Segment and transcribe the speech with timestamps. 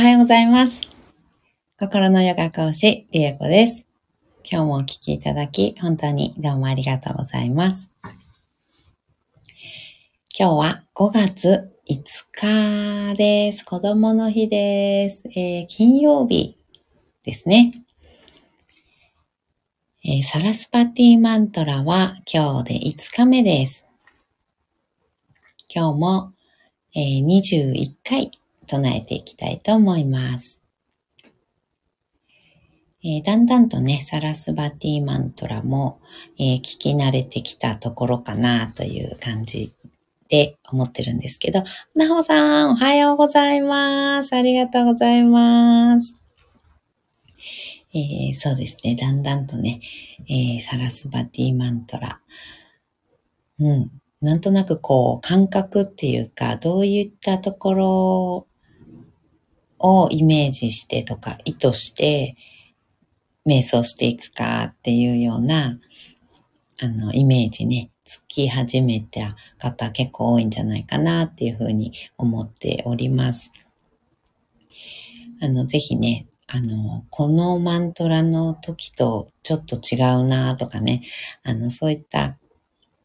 [0.00, 0.88] はようございます。
[1.78, 3.86] 心のヨガ講師、リエコです。
[4.50, 7.92] 今日もお聞きいただき、本当にどうもありがとうございます。
[10.34, 13.62] 今日は5月5日です。
[13.62, 15.28] 子供の日です。
[15.36, 16.56] えー金曜日
[17.22, 17.84] ですね。
[20.02, 23.86] えーサラスパティマントラは今日で5日目です。
[25.68, 26.32] 今日も、
[26.96, 28.30] えー21回
[28.70, 30.62] 唱えていきたいと思います。
[33.02, 36.00] えーだんだんとね、サラスバティマントラも、
[36.38, 39.74] えー聞き慣れてきたところかなという感じ
[40.28, 41.64] で思ってるんですけど、
[41.96, 44.36] なほさん、おはようございます。
[44.36, 46.22] ありがとうございます。
[47.92, 49.80] えーそうですね、だんだんとね、
[50.28, 52.20] えーサラスバティマントラ。
[53.58, 53.90] うん。
[54.20, 58.46] なんとなくこう、感覚っていうか、どういったところ
[59.80, 62.36] をイメージしてとか、意図して、
[63.46, 65.78] 瞑想していくかっていうような、
[66.80, 73.52] あの、イメージね、つき始めた方結構多いんじゃないかなっていうふうに思っております。
[75.40, 81.02] あの、ぜひね、あの、このマントラの時とちょっと違うなとかね、
[81.44, 82.38] あの、そういった、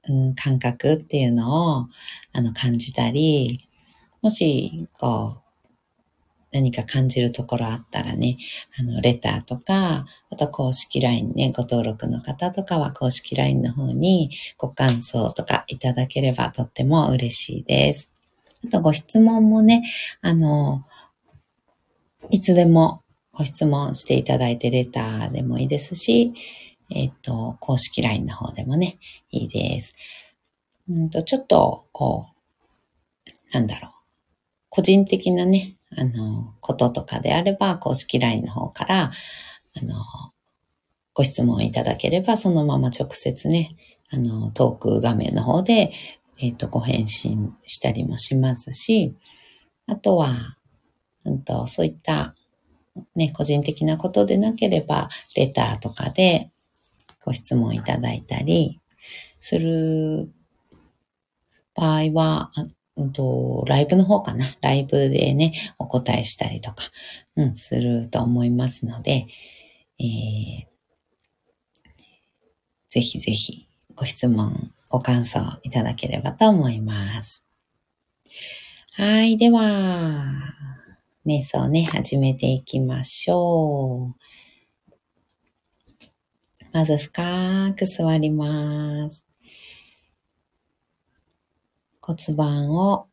[0.07, 1.87] うん、感覚っていうのを、
[2.33, 3.67] あの、感じたり、
[4.21, 5.44] もし、こう、
[6.55, 8.37] 何か感じるところあったらね、
[8.79, 18.13] あの、レターとか、あと公式 LINE ね、ご登録の方とかは公式 LINE の方にご感想とかいただければとっても嬉しいです。
[18.65, 19.83] あとご質問もね、
[20.21, 20.85] あの、
[22.29, 26.33] いつでもご質問していただいてレターでもいいですし、
[26.89, 28.97] えっ、と、公式 LINE の方でもね、
[29.29, 29.93] いいです。
[30.87, 33.91] うんと、ちょっと、こう、なんだろう。
[34.69, 39.11] 個人的なね、あの、こととかであれば、公式 LINE の方から、
[39.75, 39.95] あの、
[41.13, 43.75] ご質問いただければ、そのまま直接ね、
[44.09, 45.91] あの、トーク画面の方で、
[46.39, 49.15] えっ、と、ご返信したりもしますし、
[49.87, 50.57] あとは、
[51.23, 52.35] うんと、そういった、
[53.15, 56.49] ね、個人的なことでなければ、レターとかで
[57.23, 58.79] ご質問いただいたり
[59.39, 60.29] する
[61.73, 62.51] 場合は、
[62.97, 64.55] うんと、ライブの方かな。
[64.61, 66.83] ライブでね、お答えしたりとか、
[67.35, 69.27] うん、すると思いますので、
[69.99, 70.75] えー
[72.95, 77.43] ぜひぜひご質問、ご感想いただければと思います。
[78.93, 80.23] はい、では、
[81.25, 84.95] 瞑想ね、始めていきましょう。
[86.71, 89.25] まず深く座ります。
[92.07, 93.07] 骨盤を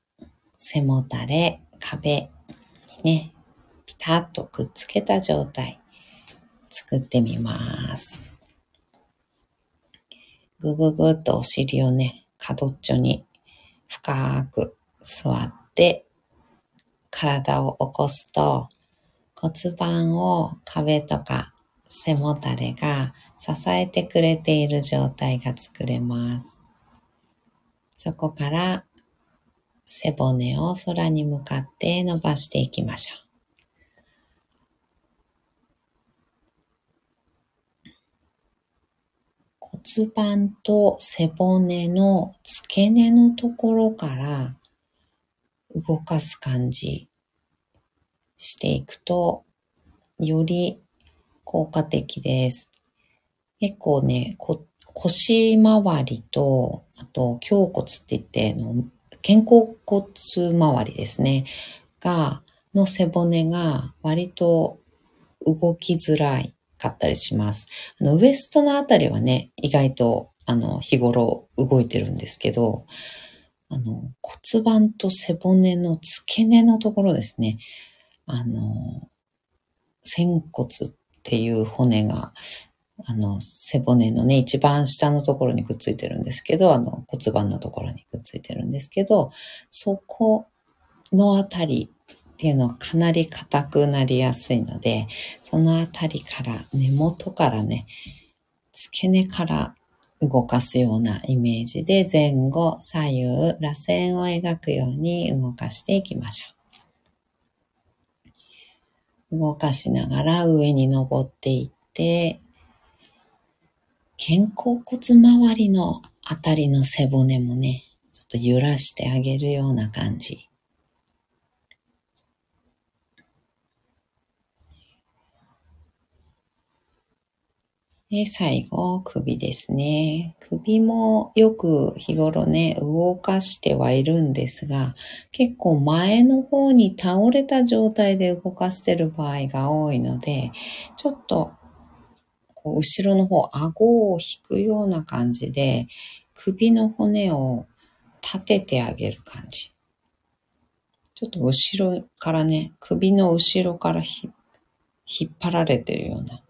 [0.59, 2.29] 背もたれ、壁
[3.03, 3.33] にね、
[3.87, 5.81] ピタッとくっつけた状態
[6.69, 8.21] 作ってみます。
[10.61, 13.25] ぐぐぐっとお尻をね、角っちょに
[13.89, 16.05] 深く座って
[17.11, 18.69] 体を起こすと
[19.35, 21.55] 骨盤を壁とか
[21.89, 26.62] 背もたれが支えてくれている状態が作れます。
[28.05, 28.85] そこから
[29.85, 33.19] 背骨を空に向かって伸ばしていきましょう。
[39.61, 44.57] 骨盤と背骨の付け根のところから
[45.77, 47.09] 動かす感じ
[48.37, 49.45] していくと
[50.19, 50.83] より
[51.45, 52.73] 効果的です。
[53.61, 58.85] 結構ね、こ腰回りと、あと胸骨って言っての、
[59.27, 61.45] 肩甲骨周りですね、
[62.01, 62.43] が、
[62.75, 64.81] の背骨が割と
[65.45, 67.69] 動きづらいかったりします。
[68.01, 72.87] あのウエストのあたりはね、意外とあの日頃動いてるんですけど、
[73.69, 77.59] あの骨盤と背骨の付け根のところですね、
[78.27, 79.09] あの、
[80.03, 82.33] 仙骨っていう骨が、
[83.07, 89.33] あの、背骨のね、一番下のところにくっついてるんですけど、あの骨盤のところにくっついてるんですけど、
[89.71, 90.47] そこ
[91.13, 95.07] のあたりっていうのはかなり硬くなりやすいので、
[95.43, 97.87] そのあたりから、根元からね、
[98.73, 99.75] 付け根から
[100.21, 103.25] 動かすようなイメージで前後、左右、
[103.61, 106.47] 螺旋を描くように動かしていきましょ
[109.33, 109.39] う。
[109.39, 112.41] 動かしながら上に登っていって、
[114.25, 117.83] 肩甲骨周りのあたりの背骨もね、
[118.13, 120.49] ちょっと揺らしてあげるような感じ。
[128.11, 130.37] で、最後、首ですね。
[130.39, 134.95] 首もよく日頃ね、動かしてはいるんですが、
[135.33, 140.53] 結構前の方に倒れた状態で動かしてる場合が多いので、
[140.97, 141.51] ちょっと
[142.63, 145.87] こう後ろの方、顎を引くような感じで、
[146.35, 147.67] 首の骨を
[148.23, 149.73] 立ててあげる感じ。
[151.15, 156.43] ちょっと後ろからね、首の後ろから引っ張られてるような。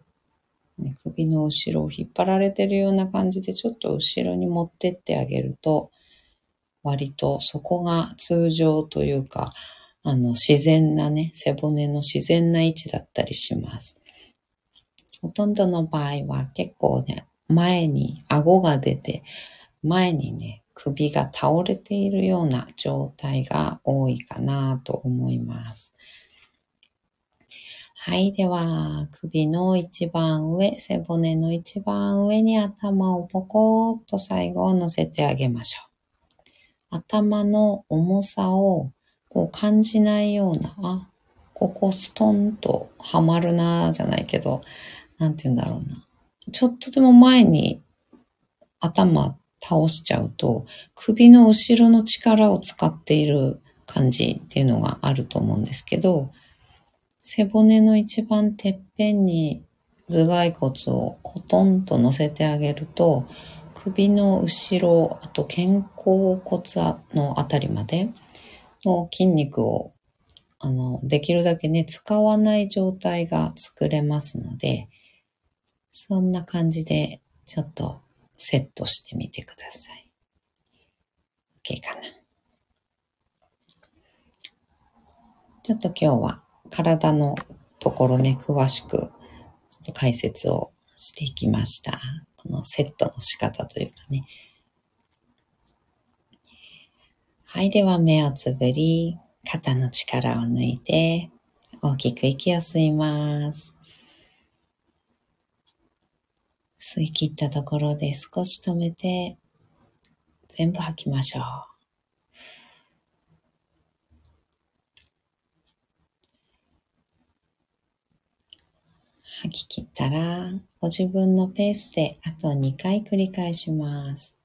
[0.79, 5.91] ね、首の後ろを引っ張られてるような感じでちょっと後ろに持ってってあげると、
[6.83, 9.53] 割とそこが通常というか、
[10.05, 14.02] あの、自然なね、背骨の自然な位置だったりします。
[15.23, 19.23] ほとんどの場合は結構ね、前に顎が出て、
[19.83, 25.93] 前にね、首が倒れているような状態が多いかなと思います。
[27.95, 28.33] はい。
[28.33, 36.97] では、首の一番上、背骨の一番上に頭をポコッと最後乗せてあげましょう。
[36.97, 38.91] 頭の重さを
[39.29, 41.09] こう感じないような、あ、
[41.55, 44.63] ここストンとはまるなじゃないけど、
[45.23, 46.05] なんて言うんだろうな。
[46.51, 47.81] ちょっとでも前に
[48.81, 50.67] 頭倒しちゃうと、
[50.97, 56.33] 首の後ろの力を使っている感じっていうのがあると思うんですけど、
[57.19, 59.65] 背骨の一番てっぺんに
[60.11, 63.29] 頭蓋骨をコトンと乗せてあげると、
[63.75, 66.63] 首の後ろ、あと肩甲骨
[67.15, 68.09] のあたりまで
[68.85, 69.93] の筋肉を、
[70.59, 74.89] あの、できるだけね、使わない状態が作れますので、
[75.95, 78.01] そんな感じでちょっと
[78.33, 80.11] セットしてみてください。
[81.63, 82.01] OK かな。
[85.63, 87.35] ちょっと今日は体の
[87.79, 92.01] ところね、詳しく、ちょっと解説をしていきました。
[92.39, 94.25] このセットの仕方というかね。
[97.45, 101.31] はい、では目をつぶり、肩の力を抜いて、
[101.83, 103.75] 大きく息を吸います。
[106.85, 109.39] 吸い切ったところで少し止めて、
[110.49, 111.43] 全部吐きましょう。
[119.43, 124.37] 吐き切ったら、ご自分のペースであと2回繰り返します。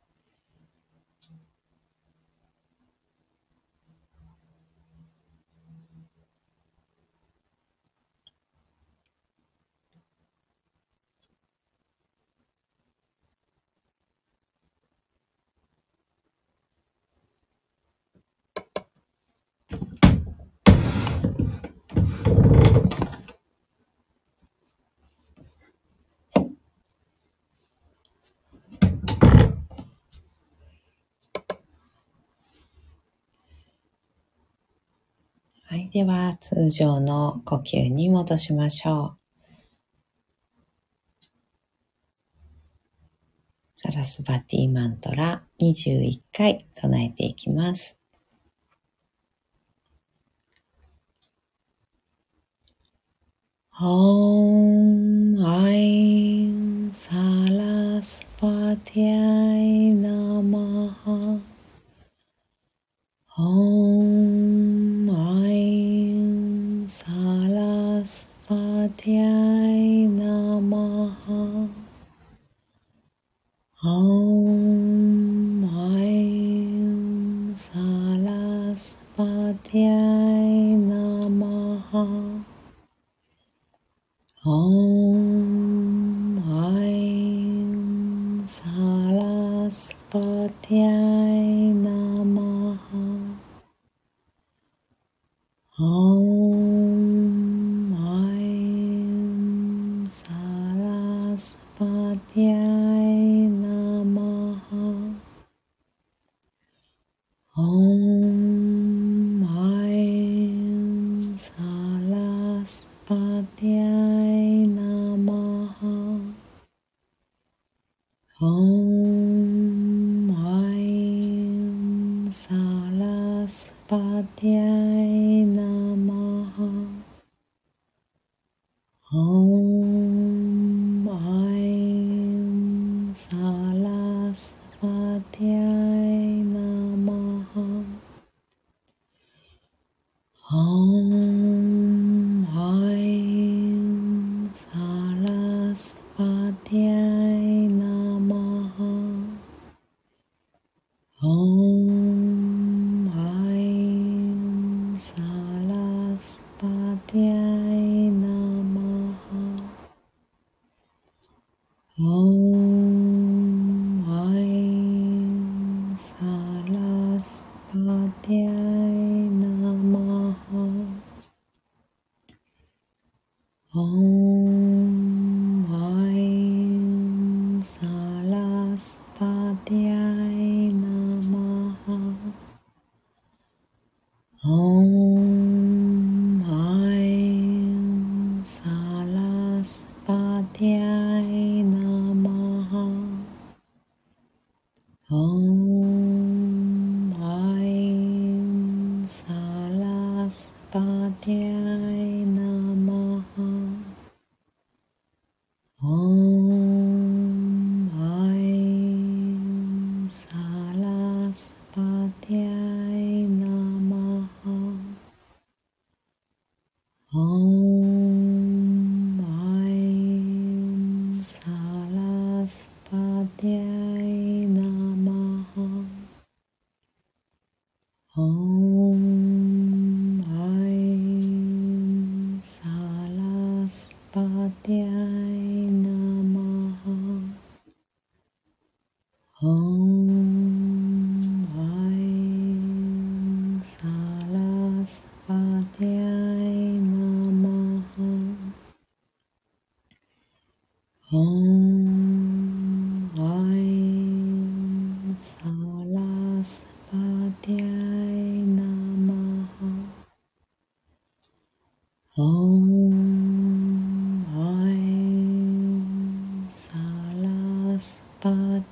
[35.98, 39.18] では、通常の呼吸に戻しましょう。
[43.74, 47.98] サラスバティマントラ21回唱えていきます。
[53.82, 58.08] Om Aim Sarasvatyai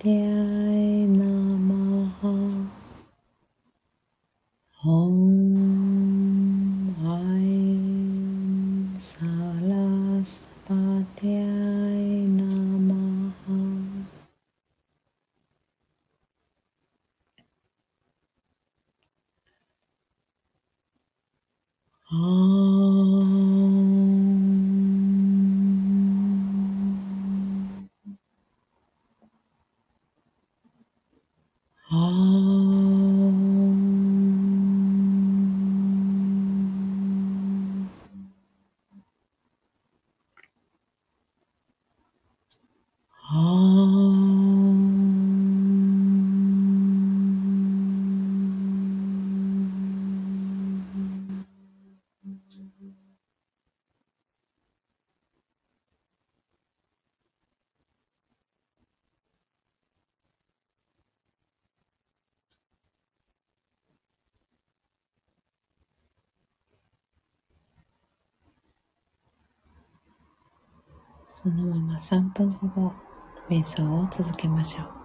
[0.04, 0.35] Yeah.
[71.46, 73.02] そのまま3分ほど
[73.50, 75.05] 瞑想を続けましょう。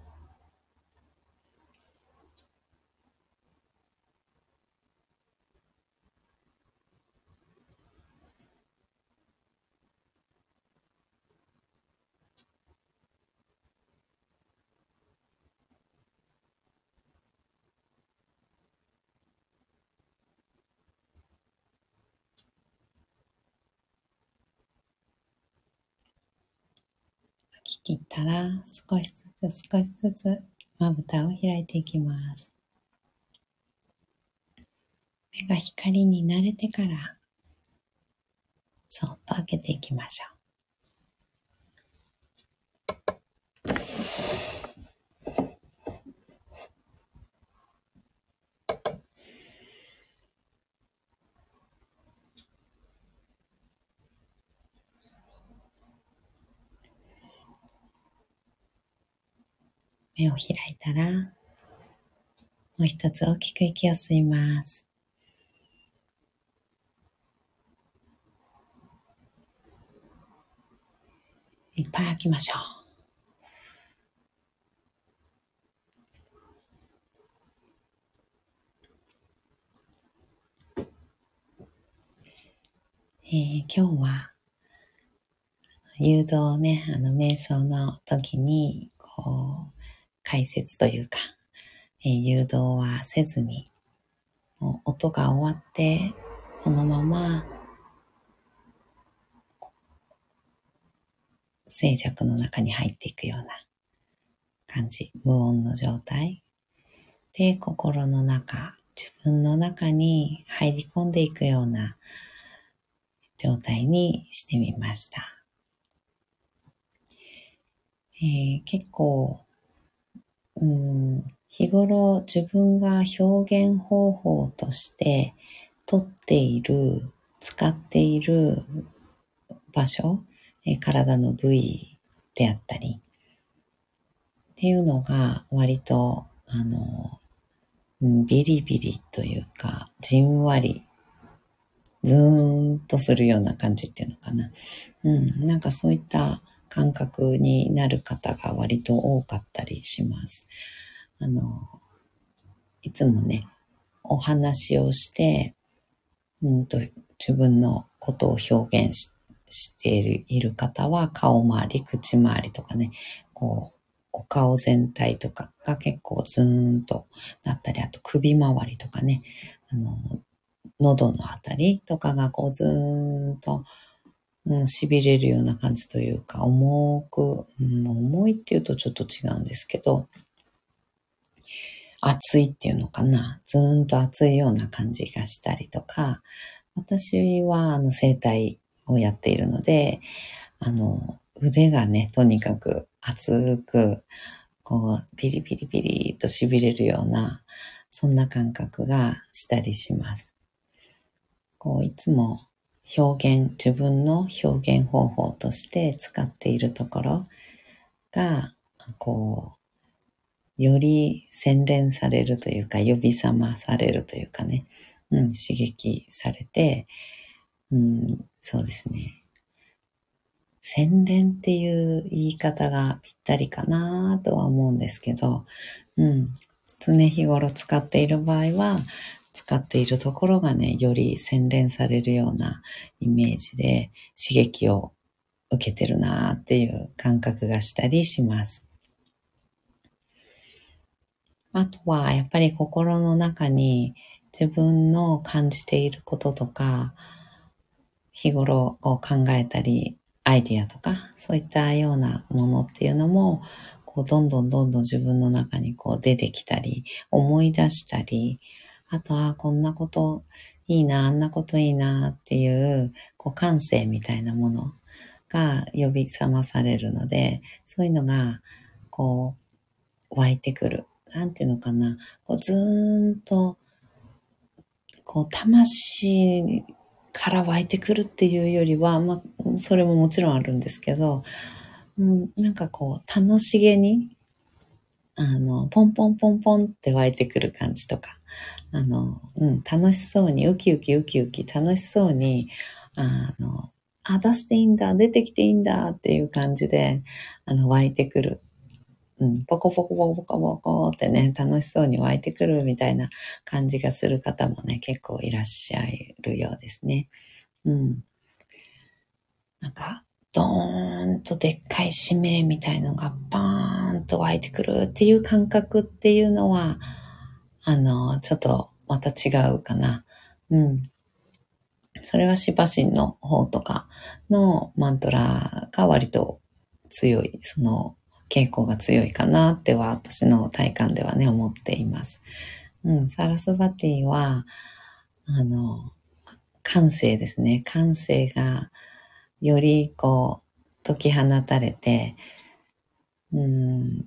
[28.21, 30.41] たら少しずつ少しずつ
[30.77, 32.53] まぶたを開いていきます。
[35.31, 37.17] 目が光に慣れてから
[38.87, 40.40] そっと開けていきましょう。
[60.21, 61.31] 目を開いたら、も
[62.79, 64.87] う一つ大きく息を吸います。
[71.75, 72.81] いっぱい吐きましょう。
[83.23, 84.33] えー、今日は
[85.97, 89.80] 誘導ね、あの瞑想の時にこう
[90.31, 91.19] 解説というか、
[92.05, 93.65] えー、誘導はせずに、
[94.59, 96.13] もう音が終わって、
[96.55, 97.45] そのまま、
[101.67, 103.47] 静寂の中に入っていくような
[104.67, 105.11] 感じ。
[105.25, 106.41] 無音の状態。
[107.33, 111.97] で、心の中、自分の中に入り込んでいくような
[113.37, 115.43] 状態にしてみました。
[118.21, 119.41] えー、結構
[120.57, 125.33] うん、日頃自分が表現方法として
[125.85, 128.63] 取っている、使っている
[129.73, 130.23] 場所、
[130.65, 131.97] え体の部位
[132.35, 133.01] であったり、
[134.51, 137.19] っていうのが割と、あの、
[138.25, 140.83] ビリビリというか、じんわり、
[142.03, 144.51] ズーンとするような感じっていうのかな。
[145.03, 150.47] うん、なんかそういった感覚になる方が割と多かったりします。
[151.19, 151.67] あの、
[152.81, 153.45] いつもね、
[154.03, 155.53] お話をして、
[156.41, 156.79] うんと、
[157.19, 159.13] 自分のことを表現し
[159.51, 162.91] している方は顔周り、口周りとかね、
[163.33, 163.79] こう、
[164.13, 167.05] お顔全体とかが結構ズーンと
[167.43, 169.21] なったり、あと首周りとかね、
[169.69, 169.97] あの、
[170.79, 173.65] 喉のあたりとかがこうズーンと
[174.45, 180.07] うん、痺れるような感じというか、重く、うん、重いっていうとちょっと違うんですけど、
[182.01, 183.39] 熱いっていうのかな。
[183.45, 186.23] ずーんと熱いような感じがしたりとか、
[186.75, 190.01] 私はあの整体をやっているので、
[190.59, 194.03] あの、腕がね、とにかく熱く、
[194.63, 197.43] こう、ピリピリピリと痺れるような、
[197.91, 200.33] そんな感覚がしたりします。
[201.57, 202.47] こう、いつも
[202.97, 207.27] 表現、自分の表現方法として使っているところ
[208.11, 208.53] が、
[208.97, 209.53] こ
[210.57, 214.65] う、より洗練されるというか、呼び覚まされるというかね、
[215.09, 216.87] うん、刺激されて、
[217.71, 219.23] うん、そうですね。
[220.61, 225.45] 洗練っていう言い方がぴったりかなとは思うんですけど、
[225.97, 226.29] うん、
[226.79, 228.79] 常日頃使っている場合は、
[229.33, 232.61] 使っているところがね、より洗練されるような
[232.99, 233.91] イメージで
[234.21, 234.93] 刺激を
[235.51, 238.67] 受けてるなっていう感覚がしたりします。
[241.53, 243.93] あとは、やっぱり心の中に
[244.37, 246.93] 自分の感じていることとか、
[248.11, 253.41] 日頃こう考えたり、アイディアとか、そういったようなものっていうのも、
[253.85, 258.39] こうどんどんどんどん自分の中にこう出てきたり、思い出したり、
[258.93, 260.21] あとは、こんなこと
[260.67, 264.73] いいな、あんなこといいなっていう、こう感性みたいなもの
[265.29, 268.41] が呼び覚まされるので、そういうのが、
[268.89, 269.37] こ
[270.11, 270.85] う、湧いてくる。
[271.13, 271.97] なんていうのかな。
[272.25, 273.57] こうずーんと、
[275.05, 276.63] こう、魂
[277.13, 281.23] から湧いてくるっていうよりは、まあ、それももちろんあるんですけど、
[281.97, 284.17] うん、なんかこう、楽しげに、
[285.15, 288.20] あの、ポンポンポンポンって湧いてくる感じとか、
[288.71, 292.49] あの、うん、楽しそうに、ウキウキウキウキ楽しそうに、
[292.95, 293.69] あの、
[294.03, 297.03] あ、出していいんだ、出てきていいんだっていう感じで、
[297.45, 298.41] あの、湧いてくる。
[299.19, 303.09] うん、ポコポコポコポコポコってね、楽しそうに湧いてくるみたいな
[303.45, 305.81] 感じがする方もね、結構いらっしゃ
[306.23, 307.09] るようですね。
[307.65, 308.03] うん。
[309.59, 310.03] なんか、
[310.33, 316.79] ドーンとでっかい使命みたいのがバーンと湧いてくるっていう感覚っていうのは、
[317.63, 320.03] あの、ちょっとまた違うかな。
[320.49, 320.91] うん。
[322.01, 323.87] それはシバシンの方とか
[324.29, 326.39] のマントラが割と
[326.89, 327.95] 強い、その
[328.29, 332.23] 傾向が強いかなっては私の体感ではね、思っています。
[332.83, 334.45] うん、サラスバティは、
[335.25, 335.91] あの、
[336.63, 337.61] 感性ですね。
[337.65, 338.71] 感性が
[339.39, 342.15] よりこう解き放たれて、
[343.33, 344.05] うん、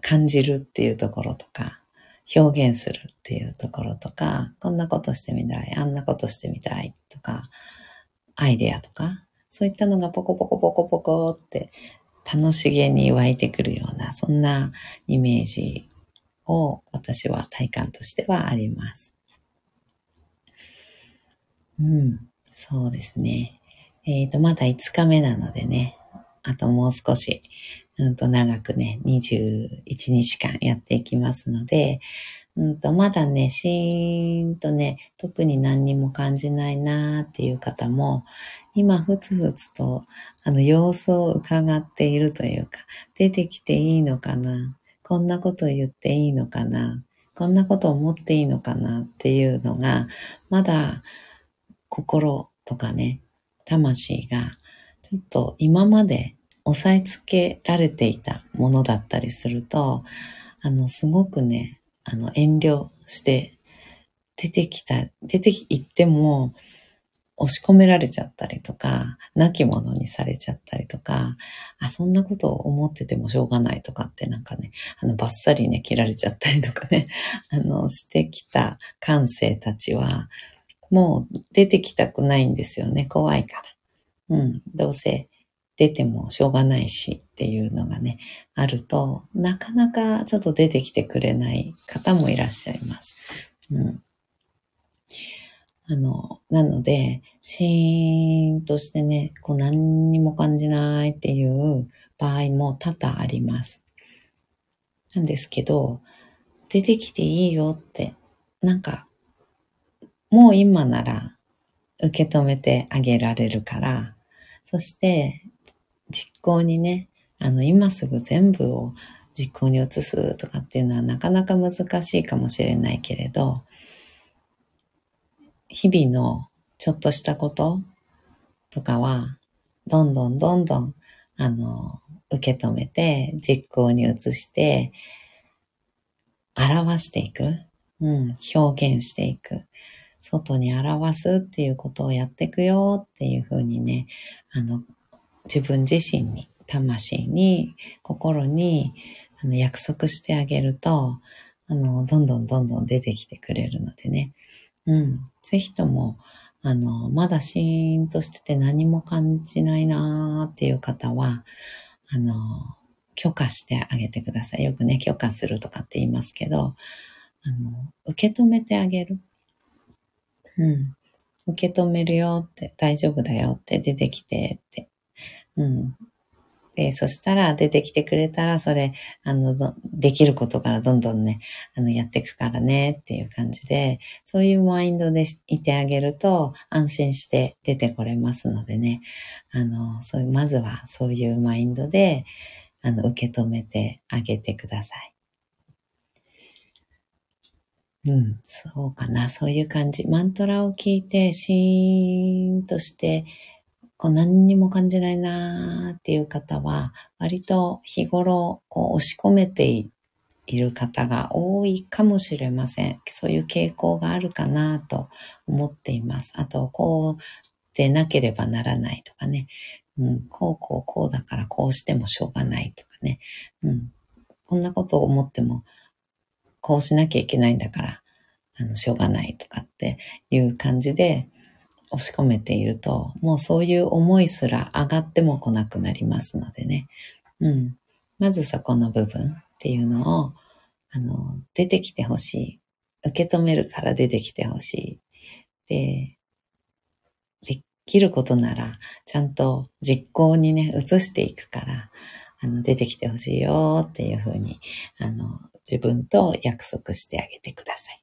[0.00, 1.82] 感じるっていうところとか、
[2.34, 7.44] 表現するっていうところとか、こんなことしてみたい、あんなことしてみたいとか、
[8.34, 11.70] アイデアとか、そういったのがポコポコポコポコって
[12.32, 14.72] 楽しげに湧いてくるような、そんな
[15.06, 15.88] イメージ
[16.46, 19.14] を私は体感としてはあります。
[21.78, 22.20] うん、
[22.54, 23.60] そうですね。
[24.04, 25.96] えっ、ー、と、まだ5日目なのでね、
[26.42, 27.42] あともう少し
[27.98, 32.00] うんと長くね、21日間やっていきますので、
[32.56, 38.24] うんとまだね、シーンとね、特に何にも感じないなーっていう方も、
[38.74, 40.04] 今、ふつふつと、
[40.44, 42.80] あの、様子を伺っているというか、
[43.14, 47.04] 出てきていいのかなこんなこと言っていいのかな
[47.34, 50.08] こんなこと思っていいのかなっていうのが、
[50.48, 51.02] まだ
[51.90, 53.20] 心とかね、
[53.66, 54.38] 魂が、
[55.02, 56.35] ちょっと今まで
[56.66, 60.04] 押さえつけられていたものだったりすると、
[60.62, 63.56] あの、すごくね、あの、遠慮して
[64.36, 66.52] 出てきた、出て行っても、
[67.38, 71.36] 押し込められちゃったりとか、亡き者にされちゃったりとか、
[71.78, 77.06] あ、そんなことを思っててもしょうがないとかってなんかね、あの、バッサリね、切られちゃったりとかね、
[77.50, 80.30] あの、してきた感性たちは、
[80.90, 83.62] もう出てきたくないんですよね、怖いか
[84.30, 84.36] ら。
[84.38, 85.28] うん、どうせ
[85.76, 88.18] 出てもしょうがないしっていうのがね、
[88.54, 93.52] あると、なかなかちょっと出てきてくれない方もいらっしゃいます。
[93.70, 94.02] うん。
[95.88, 103.84] あの、なので、シーンとしてね、こう何にも感じないっていう場合も多々あります。
[105.14, 106.00] なんですけど、
[106.70, 108.14] 出てきていいよって、
[108.62, 109.06] なんか、
[110.30, 111.36] もう今なら
[112.02, 114.16] 受け止めてあげられるから、
[114.64, 115.40] そして
[116.10, 118.94] 実行にね、あの、今すぐ全部を
[119.34, 121.70] 実行に移すとかっていうのはなかなか難
[122.02, 123.62] しいかもしれないけれど、
[125.68, 127.80] 日々のちょっとしたこと
[128.70, 129.38] とかは、
[129.86, 130.94] どんどんどんどん、
[131.36, 134.92] あの、受け止めて、実行に移して、
[136.56, 137.54] 表していく。
[138.00, 139.64] うん、表現していく。
[140.20, 144.06] 外に表すっていうことをやっていくよっていうふうにね、
[144.52, 144.82] あの、
[145.46, 148.92] 自分自身に、魂に、心に、
[149.42, 151.20] あの、約束してあげると、
[151.68, 154.32] あの、どんどんどんどん出てきてくれるのでね。
[154.86, 155.20] うん。
[155.42, 156.18] ぜひとも、
[156.62, 161.44] あの、まだシーンとしてて何も感じないなーっていう方は、
[162.08, 162.34] あの、
[163.14, 164.64] 許可してあげてください。
[164.64, 169.20] よくね、許可するとかって言いますけど、あの、受け止めてあげる。
[170.58, 170.96] うん。
[171.48, 174.88] 受け止めるよって、大丈夫だよって出てきてって
[175.56, 175.94] うん。
[176.76, 178.92] で、そしたら出てきてくれたら、それ、
[179.24, 181.40] あの、できることからどんどんね、
[181.74, 189.00] あの、やっていくからねっていう感じで、そういうマインドでいてあげると安心して出てこれますのでね、
[189.52, 192.24] あの、そういう、まずはそういうマインドで、
[192.82, 195.12] あの、受け止めてあげてください。
[198.04, 200.08] うん、そうかな、そういう感じ。
[200.08, 203.24] マントラを聞いて、シーンとして、
[203.98, 209.90] こう何にも感じないなーっていう方は、割と日頃こう押し込めてい
[210.58, 212.98] る方が多いかもしれません。
[213.10, 215.08] そういう傾向があるかなと
[215.46, 216.34] 思っています。
[216.36, 217.22] あと、こう
[217.74, 219.46] でなければならないとかね。
[219.98, 223.18] うん、こうこうこうだからこうしてもしょうがないとかね。
[223.62, 223.92] うん、
[224.44, 225.64] こんなことを思っても、
[226.60, 228.02] こうしなきゃいけないんだから、
[228.58, 229.98] あの、しょうがないとかって
[230.30, 231.28] いう感じで
[231.96, 236.88] 押し込めていると、もうそういう思いすら上がっても来なくなりますのでね。
[237.40, 237.76] うん。
[238.18, 240.32] まずそこの部分っていうのを、
[240.90, 242.60] あの、出てきてほしい。
[243.06, 245.00] 受け止めるから出てきてほしい。
[245.68, 246.16] で、
[247.46, 251.90] できることなら、ちゃんと実行にね、移していくから、
[252.40, 254.60] あの、出てきてほしいよっていうふうに、
[254.98, 258.02] あの、自分と約束してあげてください。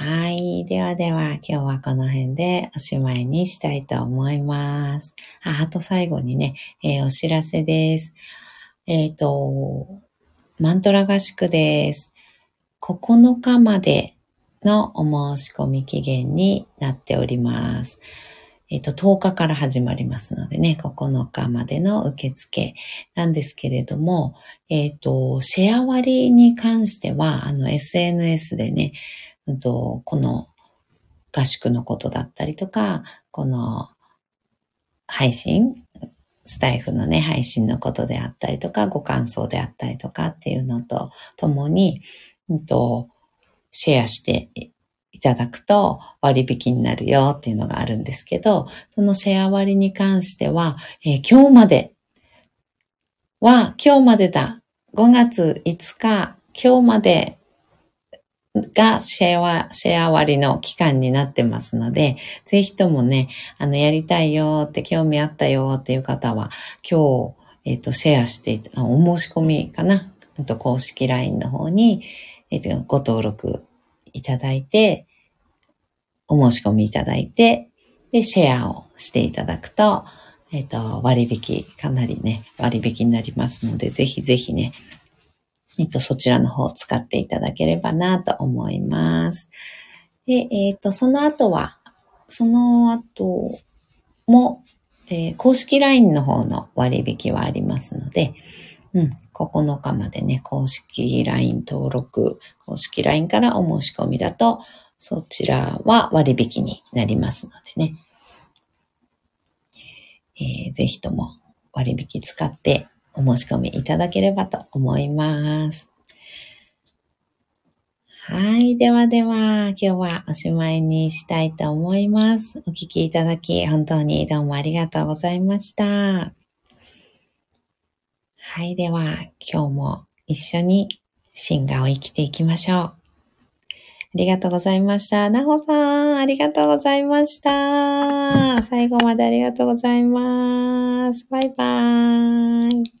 [0.00, 0.64] はい。
[0.64, 5.16] ではでは、今日はこの辺でおしまいにしたいと思います。
[5.42, 8.14] あ、あと最後にね、えー、お知らせです。
[8.86, 9.88] えっ、ー、と、
[10.60, 12.14] マントラ合宿です。
[12.80, 14.14] 9日まで
[14.62, 18.00] のお申し込み期限になっております。
[18.70, 22.74] えっ、と、10日から始まりますのでね、9日までの受付
[23.16, 24.36] なんですけれども、
[24.68, 28.92] えっ、と、シェア割に関しては、あの、SNS でね、
[29.48, 30.46] うんと、この
[31.36, 33.88] 合宿のことだったりとか、この
[35.06, 35.74] 配信、
[36.44, 42.02] スタイフのね、配信のことであったりとか、ご感想であったりとかっていうのとともに、
[42.48, 43.08] うんと、
[43.70, 44.50] シェアして
[45.12, 51.92] いただくと割引になるよっていうのがあるんですけど、そのシェア割に関しては、えー、今日まで
[53.40, 54.60] は、今日までだ。
[54.94, 57.37] 5月5日、今日まで
[58.74, 66.50] がシェア、シェア割の期間になってますので、ぜひともね、あの、やりたいよって、興味あったよっていう方は、
[66.88, 70.10] 今日、えっ、ー、と、シェアして、お申し込みかな、
[70.46, 72.04] と公式 LINE の方に、
[72.50, 73.64] えっ、ー、と、ご登録
[74.12, 75.06] いただいて、
[76.28, 77.68] お申し込みいただいて、
[78.12, 80.04] で、シェアをしていただくと、
[80.50, 84.72] えっ、ー、と、割引、かなりね、割引になりますので、ぜひぜひね、
[85.78, 89.50] えっと、そちらの方を使っていただければなと思います。
[90.26, 91.78] で、えっと、その後は、
[92.28, 93.50] その後
[94.26, 94.62] も、
[95.10, 98.34] えー、公式 LINE の方の割引はありますので、
[98.92, 104.60] うん、9日までね、公式 LINE 登録、公式 LINE からお申し込みだと、
[104.98, 107.96] そちらは割引になりますのでね、
[110.40, 111.36] えー、ぜひとも
[111.72, 115.92] 割引使ってお申し込みいただければと思います。
[118.30, 118.76] はい。
[118.76, 122.62] ではでは、今日はおしまいにしたいと思います。
[122.66, 125.84] お聞きいただき、本当にどうもありがとうございました。
[125.84, 126.34] は
[128.64, 128.76] い。
[128.76, 129.02] では、
[129.40, 130.88] 今日も一緒に
[131.32, 132.78] 進化を生きていきましょう。
[132.78, 132.94] あ
[134.14, 135.30] りがとうございました。
[135.30, 138.62] なほさん、ありがとうございました。
[138.62, 141.26] 最後までありがとうございます。
[141.30, 142.97] バイバーイ。